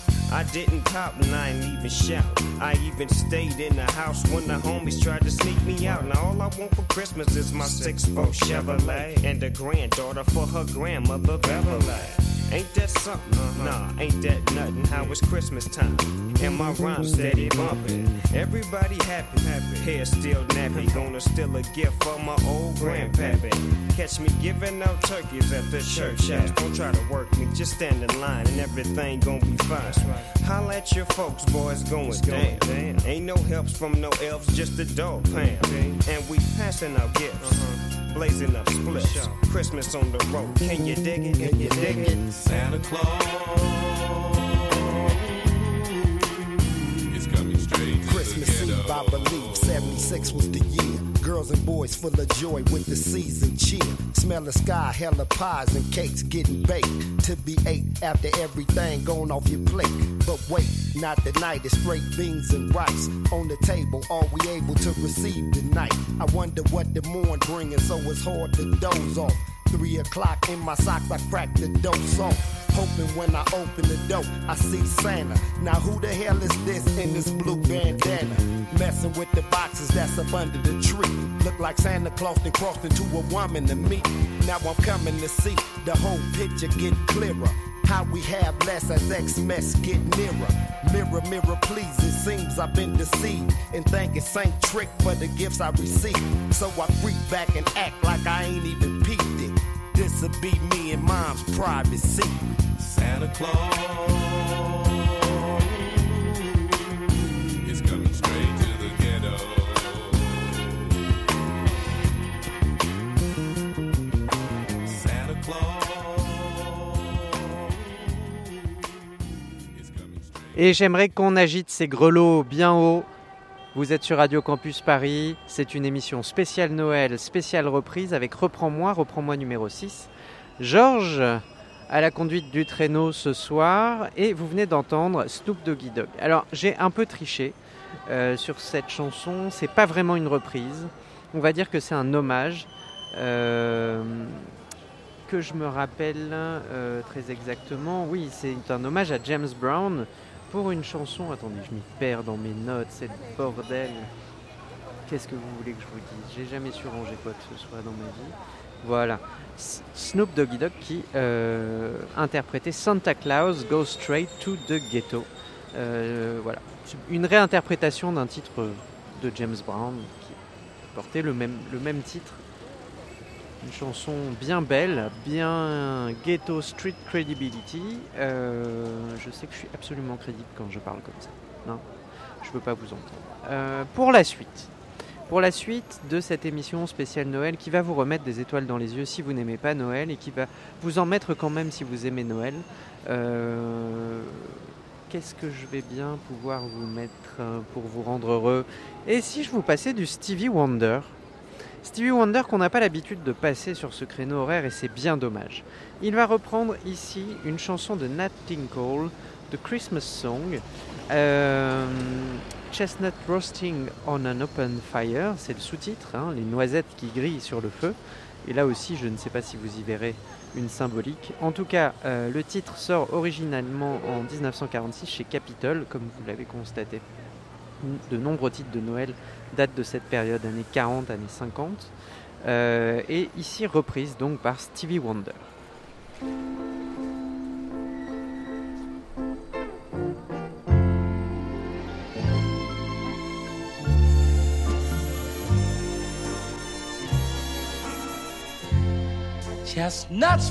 [0.31, 2.23] I didn't cop and I ain't even shout.
[2.61, 6.05] I even stayed in the house when the homies tried to sneak me out.
[6.05, 10.47] Now all I want for Christmas is my six four Chevrolet and a granddaughter for
[10.47, 12.30] her grandmother Beverly.
[12.51, 13.63] Ain't that something?
[13.63, 14.85] Nah, ain't that nothing.
[14.85, 15.97] How it's Christmas time
[16.41, 18.19] and my rhyme steady bumping.
[18.33, 19.77] Everybody happy, happy.
[19.85, 20.93] Hair still nappy.
[20.93, 23.95] Gonna steal a gift for my old grandpappy.
[23.95, 26.51] Catch me giving out turkeys at the church house.
[26.51, 29.93] Don't try to work me, just stand in line and everything gonna be fine.
[30.43, 33.05] Holla at your folks, boys, going down.
[33.05, 35.59] Ain't no helps from no elves, just the dog pound.
[36.07, 38.00] And we passing out gifts, uh-huh.
[38.13, 39.27] Blazing up splits.
[39.49, 41.49] Christmas on the road, can you dig it?
[41.49, 42.31] Can you dig it?
[42.31, 44.40] Santa Claus
[47.31, 50.99] Christmas Eve, I believe 76 was the year.
[51.21, 53.79] Girls and boys full of joy with the season cheer.
[54.13, 59.31] Smell the sky, hella pies and cakes getting baked to be ate after everything gone
[59.31, 59.91] off your plate.
[60.25, 64.03] But wait, not tonight, it's straight beans and rice on the table.
[64.09, 65.93] Are we able to receive tonight?
[66.19, 69.33] I wonder what the morn bringing, so it's hard to doze off.
[69.69, 72.60] Three o'clock in my socks, I crack the dose off.
[72.73, 75.39] Hoping when I open the door, I see Santa.
[75.61, 78.35] Now who the hell is this in this blue bandana?
[78.79, 81.09] Messing with the boxes that's up under the tree.
[81.43, 84.01] Look like Santa Claus then crossed into a woman to me.
[84.47, 85.55] Now I'm coming to see
[85.85, 87.49] the whole picture get clearer.
[87.85, 90.47] How we have less as Xmas get nearer.
[90.93, 91.97] Mirror, mirror, please.
[91.99, 96.55] It seems I've been deceived and think it's Saint Trick for the gifts I received.
[96.55, 99.50] So I creep back and act like I ain't even peeped it.
[100.01, 102.27] This'll be me and mom's privacy.
[102.79, 103.51] Santa Claus
[107.69, 109.37] is coming straight to the ghetto.
[114.87, 115.85] Santa Claus.
[120.57, 123.03] Et j'aimerais qu'on agite ces grelots bien haut.
[123.73, 125.37] Vous êtes sur Radio Campus Paris.
[125.47, 130.09] C'est une émission spéciale Noël, spéciale reprise avec Reprends-moi, Reprends-moi numéro 6.
[130.59, 131.23] Georges
[131.89, 136.09] à la conduite du traîneau ce soir et vous venez d'entendre Snoop Doggy Dogg.
[136.19, 137.53] Alors j'ai un peu triché
[138.09, 139.49] euh, sur cette chanson.
[139.51, 140.87] C'est pas vraiment une reprise.
[141.33, 142.67] On va dire que c'est un hommage.
[143.17, 144.03] euh,
[145.29, 148.05] que je me rappelle euh, très exactement.
[148.09, 150.05] Oui, c'est un hommage à James Brown
[150.51, 151.31] pour une chanson.
[151.31, 153.89] Attendez, je m'y perds dans mes notes, c'est le bordel.
[155.09, 156.35] Qu'est-ce que vous voulez que je vous dise?
[156.37, 158.33] J'ai jamais su ranger quoi que ce soit dans ma vie.
[158.85, 159.19] Voilà.
[159.93, 165.25] Snoop Doggy Dogg qui euh, interprétait Santa Claus Goes Straight to the Ghetto.
[165.75, 166.59] Euh, voilà.
[167.09, 168.69] Une réinterprétation d'un titre
[169.21, 170.33] de James Brown qui
[170.95, 172.33] portait le même titre
[173.63, 177.81] une chanson bien belle, bien ghetto street credibility.
[178.17, 178.85] Euh,
[179.23, 181.29] je sais que je suis absolument crédible quand je parle comme ça.
[181.67, 181.79] Non,
[182.43, 183.11] je ne veux pas vous entendre.
[183.49, 184.69] Euh, pour la suite,
[185.29, 188.77] pour la suite de cette émission spéciale Noël qui va vous remettre des étoiles dans
[188.77, 190.47] les yeux si vous n'aimez pas Noël et qui va
[190.81, 192.55] vous en mettre quand même si vous aimez Noël.
[193.09, 194.21] Euh,
[195.09, 197.11] Qu'est-ce que je vais bien pouvoir vous mettre
[197.73, 198.65] pour vous rendre heureux?
[199.07, 201.01] Et si je vous passais du Stevie Wonder?
[201.83, 205.17] Stevie Wonder qu'on n'a pas l'habitude de passer sur ce créneau horaire et c'est bien
[205.17, 205.63] dommage.
[206.03, 209.09] Il va reprendre ici une chanson de Nat King Cole,
[209.51, 210.59] The Christmas Song,
[211.09, 211.85] euh,
[212.71, 217.61] Chestnut Roasting on an Open Fire, c'est le sous-titre, hein, les noisettes qui grillent sur
[217.61, 217.95] le feu.
[218.47, 220.13] Et là aussi, je ne sais pas si vous y verrez
[220.55, 221.33] une symbolique.
[221.41, 226.45] En tout cas, euh, le titre sort originalement en 1946 chez Capitol, comme vous l'avez
[226.45, 227.01] constaté.
[228.11, 229.11] De nombreux titres de Noël
[229.55, 231.69] datent de cette période, années 40, années 50.
[232.47, 235.31] Euh, et ici reprise donc par Stevie Wonder.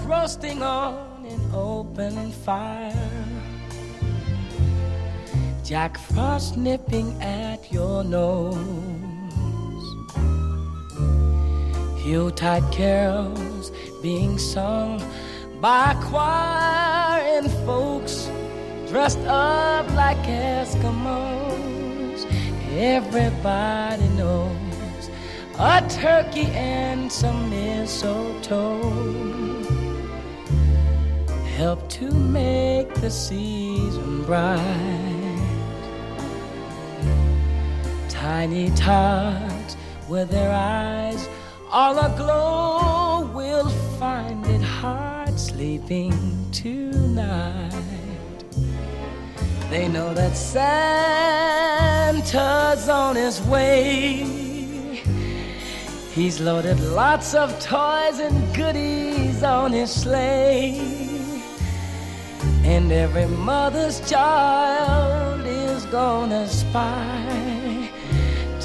[0.09, 3.40] Roasting on open fire.
[5.71, 8.57] Jack Frost nipping at your nose.
[12.05, 13.71] Yuletide carols
[14.03, 15.01] being sung
[15.61, 18.29] by choir and folks
[18.89, 22.27] dressed up like Eskimos.
[22.73, 25.09] Everybody knows
[25.57, 28.91] a turkey and some mistletoe
[31.57, 35.10] help to make the season bright.
[38.21, 41.27] Tiny tots with their eyes
[41.73, 46.13] all aglow will find it hard sleeping
[46.53, 47.73] tonight.
[49.71, 50.61] They know that Santa's
[52.91, 55.01] on his way.
[56.13, 60.79] He's loaded lots of toys and goodies on his sleigh.
[62.65, 67.50] And every mother's child is gonna spy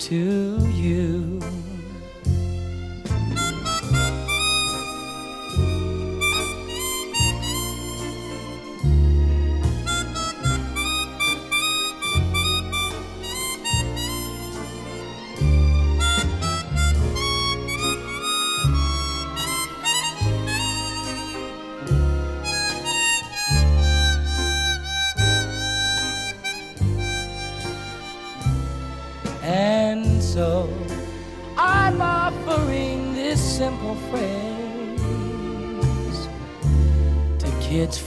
[0.00, 1.39] to you.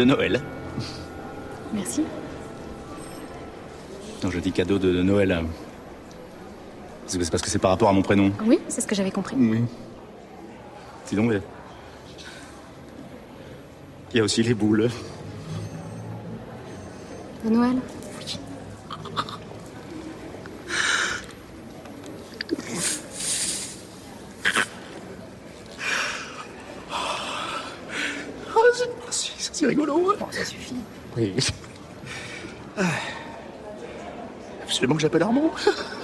[0.00, 0.40] de Noël.
[1.74, 2.02] Merci.
[4.24, 5.44] Non, je dis cadeau de, de Noël.
[7.06, 8.32] c'est parce que c'est par rapport à mon prénom.
[8.46, 9.36] Oui, c'est ce que j'avais compris.
[9.38, 9.60] Oui.
[11.04, 11.42] Sinon, mais...
[14.12, 14.88] il y a aussi les boules.
[17.44, 17.76] De Noël
[28.54, 30.14] Oh, c'est- c'est c'est rigolo.
[30.18, 30.74] Bon, ça suffit.
[31.16, 31.34] Oui.
[32.78, 32.84] Ah.
[34.62, 35.50] Absolument que j'appelle Armand.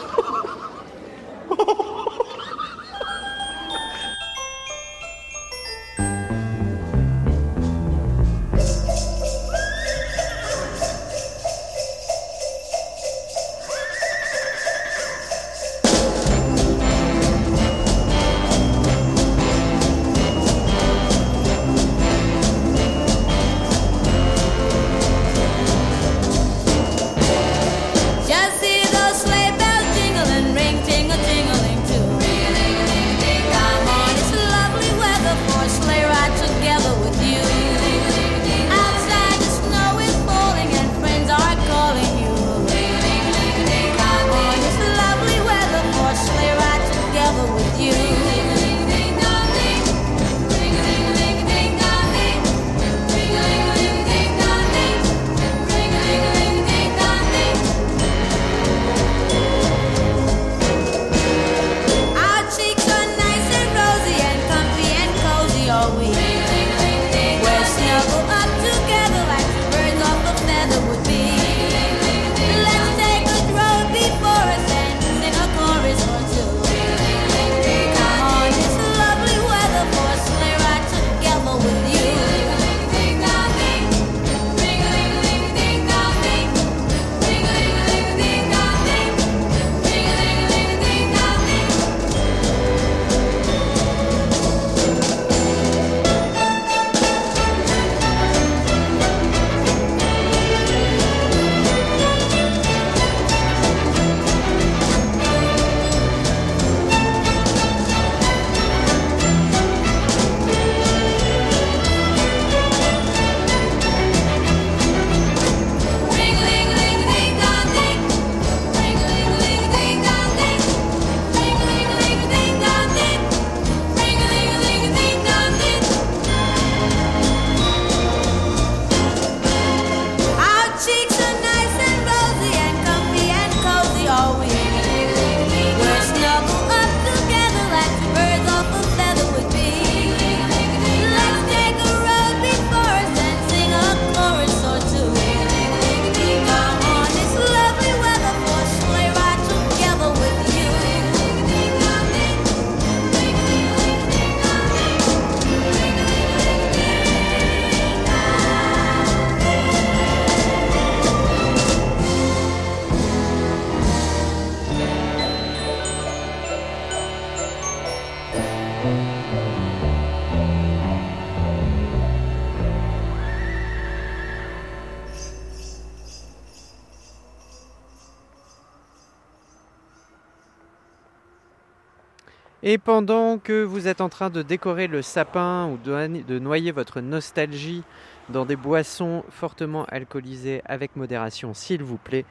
[182.62, 186.72] Et pendant que vous êtes en train de décorer le sapin ou de, de noyer
[186.72, 187.82] votre nostalgie
[188.28, 192.24] dans des boissons fortement alcoolisées avec modération, s'il vous plaît,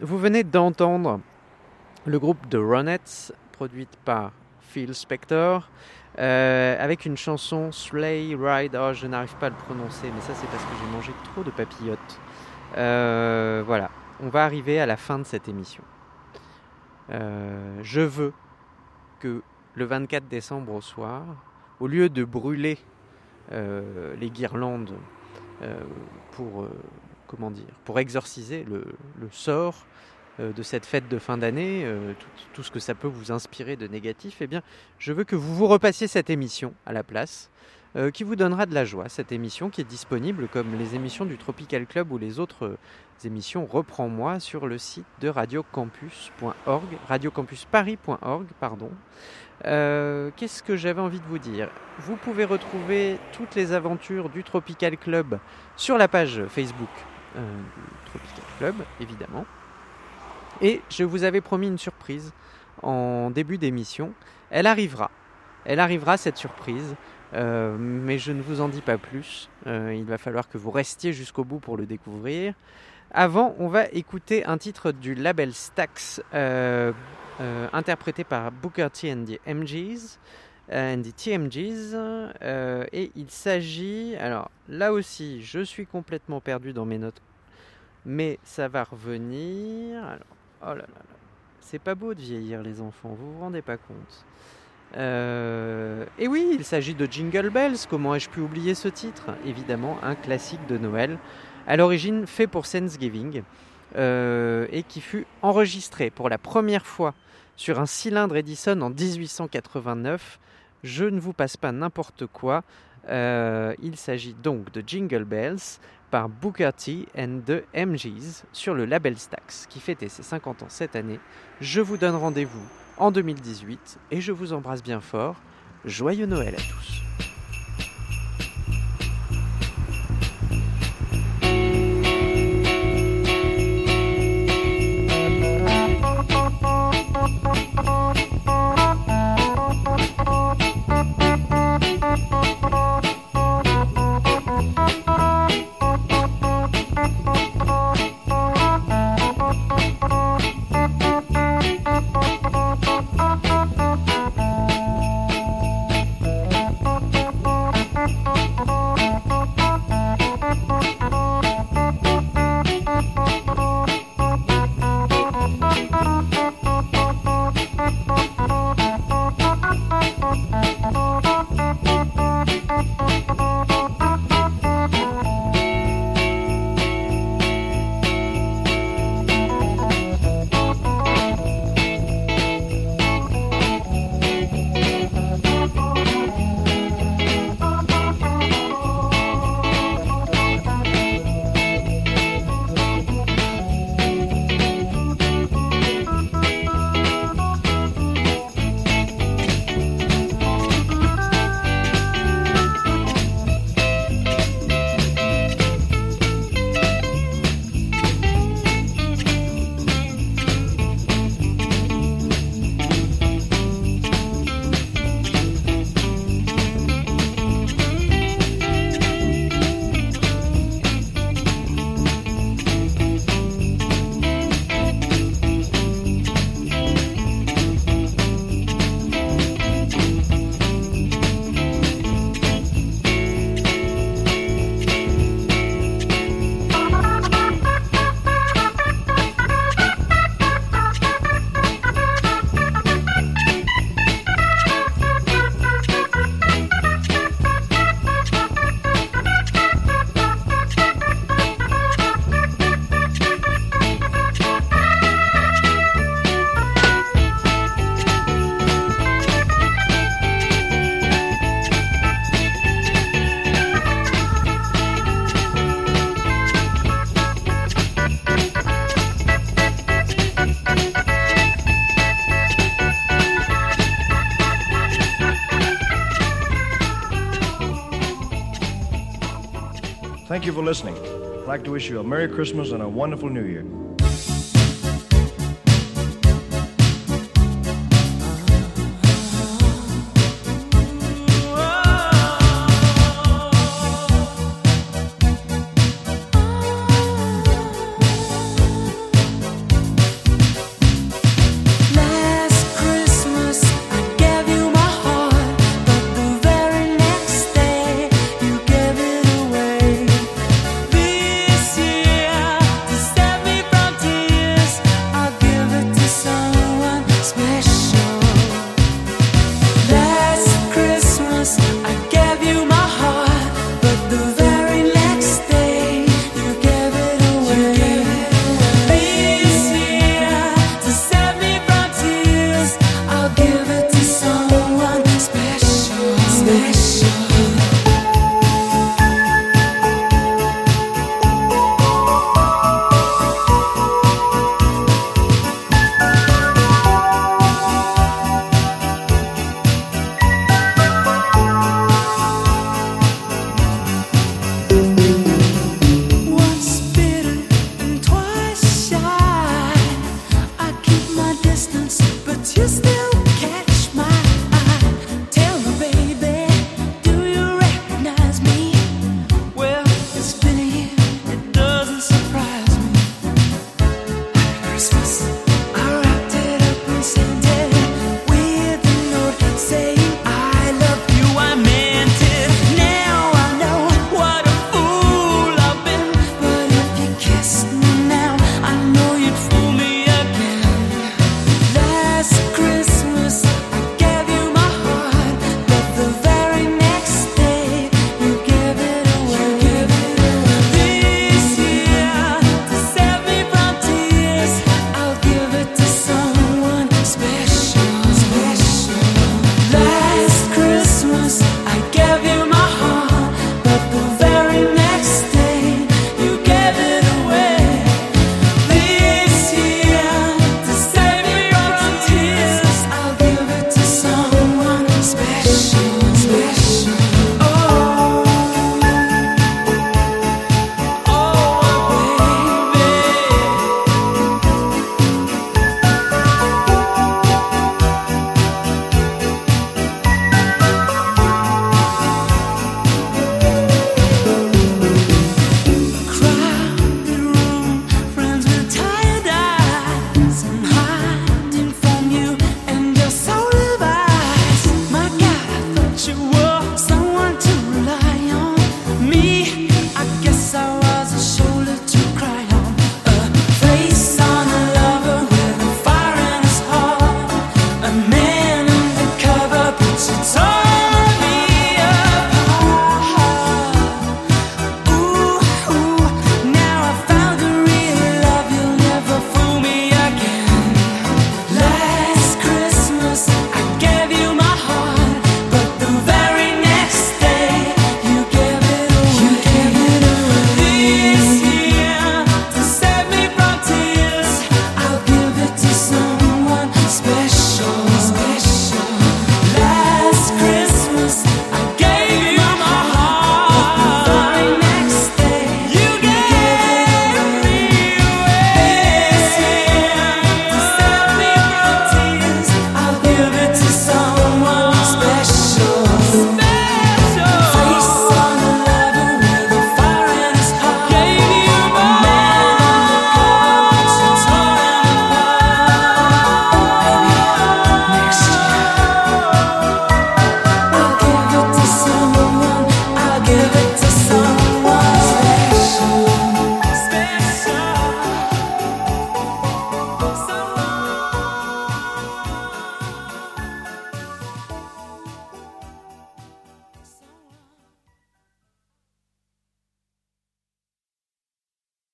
[0.00, 1.20] vous venez d'entendre
[2.04, 5.68] le groupe The Ronettes, produite par Phil Spector,
[6.18, 8.76] euh, avec une chanson Sleigh Ride.
[8.80, 11.42] Oh, je n'arrive pas à le prononcer, mais ça c'est parce que j'ai mangé trop
[11.42, 12.20] de papillotes.
[12.76, 13.90] Euh, voilà,
[14.20, 15.82] on va arriver à la fin de cette émission.
[17.10, 18.32] Euh, je veux
[19.20, 19.42] que
[19.80, 21.24] le 24 décembre au soir,
[21.80, 22.78] au lieu de brûler
[23.50, 24.92] euh, les guirlandes
[25.62, 25.80] euh,
[26.32, 26.70] pour, euh,
[27.26, 28.84] comment dire, pour exorciser le,
[29.32, 29.86] sort
[30.38, 31.86] de cette fête de fin d'année,
[32.54, 34.62] tout, ce que ça peut vous inspirer de négatif, eh bien,
[34.98, 37.50] je veux que vous vous repassiez cette émission à la place.
[38.14, 39.08] qui vous donnera de la joie.
[39.10, 42.78] Cette émission qui est disponible comme les émissions du Tropical Club ou les autres
[43.24, 48.92] émissions Reprends-moi sur le site de radiocampus.org, radiocampusparis.org, pardon.
[49.66, 51.68] Euh, Qu'est-ce que j'avais envie de vous dire?
[51.98, 55.38] Vous pouvez retrouver toutes les aventures du Tropical Club
[55.76, 56.88] sur la page Facebook
[57.36, 57.40] euh,
[58.06, 59.44] Tropical Club, évidemment.
[60.62, 62.32] Et je vous avais promis une surprise
[62.82, 64.12] en début d'émission.
[64.50, 65.10] Elle arrivera.
[65.64, 66.96] Elle arrivera cette surprise.
[67.32, 69.48] Euh, mais je ne vous en dis pas plus.
[69.66, 72.54] Euh, il va falloir que vous restiez jusqu'au bout pour le découvrir.
[73.12, 76.22] Avant, on va écouter un titre du label Stax,
[77.40, 80.18] euh, interprété par Booker T and the MGs.
[80.72, 81.94] euh, and the TMGs.
[82.42, 84.14] euh, et il s'agit.
[84.16, 87.20] Alors là aussi, je suis complètement perdu dans mes notes.
[88.06, 90.02] Mais ça va revenir.
[90.04, 90.18] Alors,
[90.62, 91.16] oh là là là.
[91.60, 94.24] C'est pas beau de vieillir, les enfants, vous vous rendez pas compte.
[94.96, 97.76] Euh, et oui, il s'agit de Jingle Bells.
[97.88, 99.26] Comment ai-je pu oublier ce titre?
[99.44, 101.18] Évidemment, un classique de Noël.
[101.66, 103.42] À l'origine, fait pour Thanksgiving.
[103.96, 107.14] Euh, et qui fut enregistré pour la première fois
[107.56, 110.38] sur un cylindre Edison en 1889.
[110.82, 112.62] Je ne vous passe pas n'importe quoi.
[113.08, 115.78] Euh, il s'agit donc de Jingle Bells
[116.10, 120.68] par Booker T and the MGs sur le label Stax qui fêtait ses 50 ans
[120.68, 121.20] cette année.
[121.60, 122.66] Je vous donne rendez-vous
[122.96, 125.36] en 2018 et je vous embrasse bien fort.
[125.84, 127.29] Joyeux Noël à tous.
[280.50, 280.96] You for listening.
[280.96, 283.64] I'd like to wish you a Merry Christmas and a wonderful New Year.